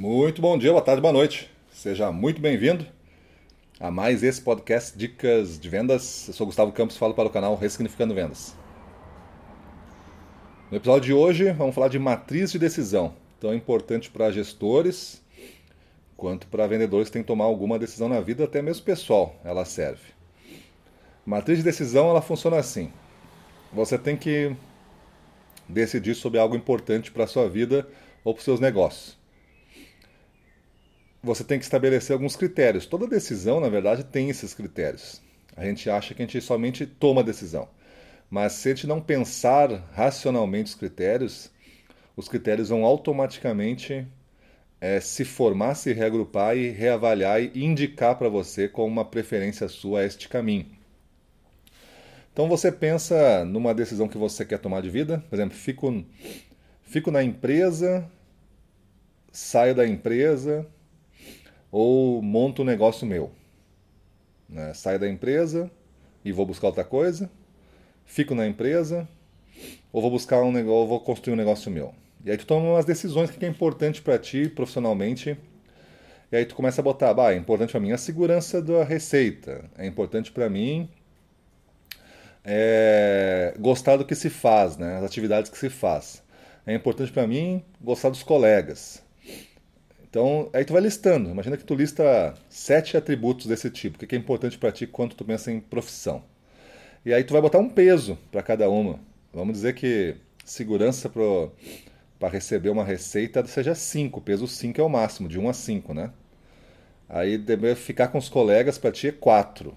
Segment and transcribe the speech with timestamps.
[0.00, 1.50] Muito bom dia, boa tarde, boa noite.
[1.72, 2.86] Seja muito bem-vindo
[3.80, 6.28] a mais esse podcast Dicas de Vendas.
[6.28, 8.54] Eu sou Gustavo Campos, falo para o canal Ressignificando Vendas.
[10.70, 15.20] No episódio de hoje, vamos falar de matriz de decisão, tão importante para gestores
[16.16, 19.64] quanto para vendedores que têm que tomar alguma decisão na vida, até mesmo pessoal, ela
[19.64, 20.12] serve.
[21.26, 22.92] Matriz de decisão, ela funciona assim.
[23.72, 24.54] Você tem que
[25.68, 27.84] decidir sobre algo importante para a sua vida
[28.22, 29.17] ou para os seus negócios.
[31.22, 32.86] Você tem que estabelecer alguns critérios.
[32.86, 35.20] Toda decisão, na verdade, tem esses critérios.
[35.56, 37.68] A gente acha que a gente somente toma decisão.
[38.30, 41.50] Mas se a gente não pensar racionalmente os critérios,
[42.16, 44.06] os critérios vão automaticamente
[44.80, 50.04] é, se formar, se reagrupar e reavaliar e indicar para você como uma preferência sua
[50.04, 50.66] este caminho.
[52.32, 56.04] Então você pensa numa decisão que você quer tomar de vida, por exemplo, fico,
[56.82, 58.08] fico na empresa,
[59.32, 60.64] saio da empresa
[61.70, 63.30] ou monto um negócio meu.
[64.48, 64.72] Né?
[64.74, 65.70] Saio da empresa
[66.24, 67.30] e vou buscar outra coisa,
[68.04, 69.08] fico na empresa
[69.92, 71.94] ou vou buscar um negócio, vou construir um negócio meu.
[72.24, 75.36] E aí tu toma umas decisões que é importante para ti profissionalmente.
[76.30, 79.64] E aí tu começa a botar, bah, é importante para mim a segurança da receita,
[79.78, 80.88] é importante para mim
[82.44, 84.98] é, gostar do que se faz, né?
[84.98, 86.22] As atividades que se faz.
[86.66, 89.02] É importante para mim gostar dos colegas.
[90.10, 91.30] Então, aí tu vai listando.
[91.30, 93.96] Imagina que tu lista sete atributos desse tipo.
[93.96, 96.22] O que é importante para ti quando tu pensa em profissão.
[97.04, 98.98] E aí tu vai botar um peso para cada uma.
[99.32, 104.20] Vamos dizer que segurança para receber uma receita seja 5.
[104.22, 106.10] Peso 5 é o máximo, de 1 um a 5, né?
[107.08, 107.42] Aí
[107.76, 109.74] ficar com os colegas para ti é 4.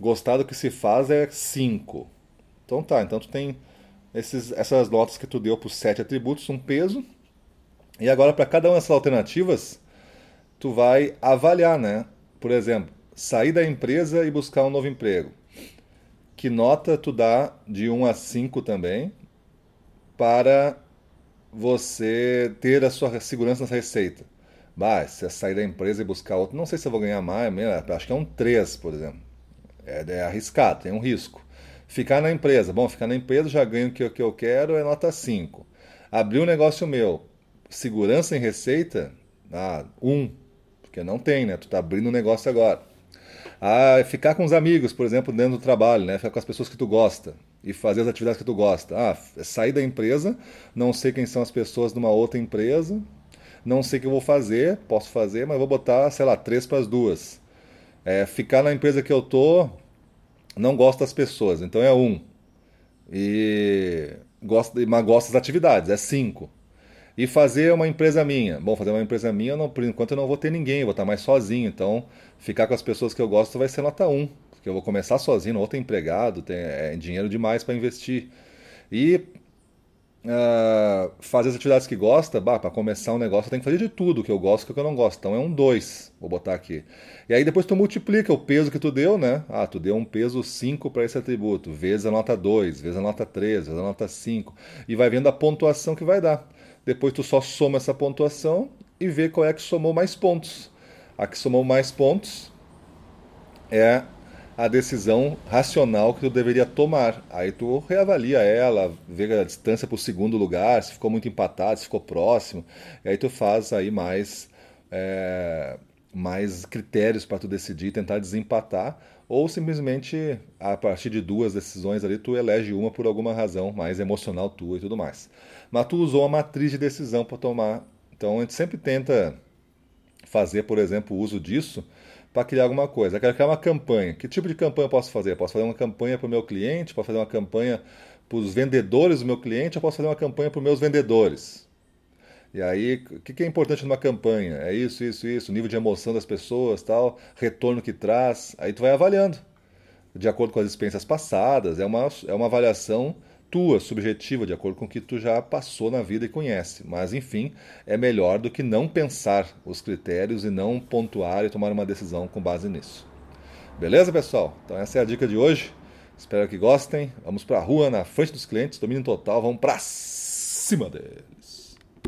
[0.00, 2.06] Gostar do que se faz é 5.
[2.64, 3.56] Então tá, então tu tem
[4.14, 7.04] esses, essas notas que tu deu para os sete atributos, um peso.
[8.00, 9.80] E agora para cada uma dessas alternativas,
[10.58, 12.06] tu vai avaliar, né?
[12.40, 15.32] Por exemplo, sair da empresa e buscar um novo emprego
[16.38, 19.12] que nota tu dá de 1 a 5 também
[20.16, 20.78] para
[21.52, 24.24] você ter a sua segurança nessa receita.
[24.76, 27.20] Bah, se eu sair da empresa e buscar outro, não sei se eu vou ganhar
[27.20, 27.52] mais,
[27.90, 29.20] acho que é um 3, por exemplo.
[29.84, 31.44] É, é arriscado, tem um risco.
[31.88, 34.84] Ficar na empresa, bom, ficar na empresa já ganho o que, que eu quero, é
[34.84, 35.66] nota 5.
[36.12, 37.27] Abrir um negócio meu,
[37.68, 39.12] segurança em receita,
[39.52, 40.30] ah, 1, um,
[40.82, 41.56] porque não tem, né?
[41.56, 42.80] Tu tá abrindo um negócio agora.
[43.60, 46.16] Ah, ficar com os amigos, por exemplo, dentro do trabalho, né?
[46.18, 48.96] Ficar com as pessoas que tu gosta e fazer as atividades que tu gosta.
[48.96, 50.36] Ah, sair da empresa,
[50.74, 53.00] não sei quem são as pessoas de uma outra empresa,
[53.64, 56.66] não sei o que eu vou fazer, posso fazer, mas vou botar, sei lá, três
[56.66, 57.40] para as duas.
[58.04, 59.68] É, ficar na empresa que eu tô,
[60.56, 62.20] não gosto das pessoas, então é um.
[63.12, 66.50] E gosto, mas gosto das atividades, é cinco.
[67.18, 68.60] E fazer uma empresa minha.
[68.60, 71.04] Bom, fazer uma empresa minha, não, por enquanto eu não vou ter ninguém, vou estar
[71.04, 71.68] mais sozinho.
[71.68, 72.06] Então,
[72.38, 74.28] ficar com as pessoas que eu gosto vai ser nota 1.
[74.52, 78.28] Porque eu vou começar sozinho, não vou ter empregado, tem é, dinheiro demais para investir.
[78.90, 79.20] E
[80.24, 83.88] uh, fazer as atividades que gosta, para começar um negócio eu tenho que fazer de
[83.88, 85.18] tudo que eu gosto e que eu não gosto.
[85.18, 86.84] Então é um 2, vou botar aqui.
[87.28, 89.42] E aí depois tu multiplica o peso que tu deu, né?
[89.48, 93.00] Ah, tu deu um peso 5 para esse atributo, vezes a nota 2, vezes a
[93.00, 94.54] nota 3, vezes a nota 5.
[94.86, 96.48] E vai vendo a pontuação que vai dar.
[96.88, 100.70] Depois tu só soma essa pontuação e vê qual é que somou mais pontos.
[101.18, 102.50] A que somou mais pontos
[103.70, 104.04] é
[104.56, 107.22] a decisão racional que tu deveria tomar.
[107.28, 111.78] Aí tu reavalia ela, vê a distância para o segundo lugar, se ficou muito empatado,
[111.78, 112.64] se ficou próximo.
[113.04, 114.48] E aí tu faz aí mais,
[114.90, 115.76] é,
[116.18, 118.98] mais critérios para tu decidir, tentar desempatar.
[119.28, 124.00] Ou simplesmente, a partir de duas decisões ali, tu elege uma por alguma razão mais
[124.00, 125.28] emocional tua e tudo mais
[125.70, 127.84] mas tu usou a matriz de decisão para tomar.
[128.16, 129.34] Então a gente sempre tenta
[130.24, 131.84] fazer, por exemplo, uso disso
[132.32, 133.16] para criar alguma coisa.
[133.16, 134.14] Eu quero criar uma campanha.
[134.14, 135.32] Que tipo de campanha eu posso fazer?
[135.32, 137.82] Eu posso fazer uma campanha para o meu cliente, posso fazer uma campanha
[138.28, 141.67] para os vendedores do meu cliente, eu posso fazer uma campanha para os meus vendedores.
[142.52, 144.56] E aí, o que é importante numa campanha?
[144.62, 148.56] É isso, isso, isso, nível de emoção das pessoas, tal, retorno que traz.
[148.58, 149.38] Aí tu vai avaliando,
[150.14, 151.78] de acordo com as experiências passadas.
[151.78, 153.16] É uma, é uma avaliação
[153.50, 156.86] tua, subjetiva, de acordo com o que tu já passou na vida e conhece.
[156.86, 157.52] Mas, enfim,
[157.86, 162.26] é melhor do que não pensar os critérios e não pontuar e tomar uma decisão
[162.28, 163.06] com base nisso.
[163.78, 164.56] Beleza, pessoal?
[164.64, 165.72] Então, essa é a dica de hoje.
[166.16, 167.12] Espero que gostem.
[167.24, 169.40] Vamos para a rua, na frente dos clientes, domínio total.
[169.40, 171.24] Vamos para cima dele.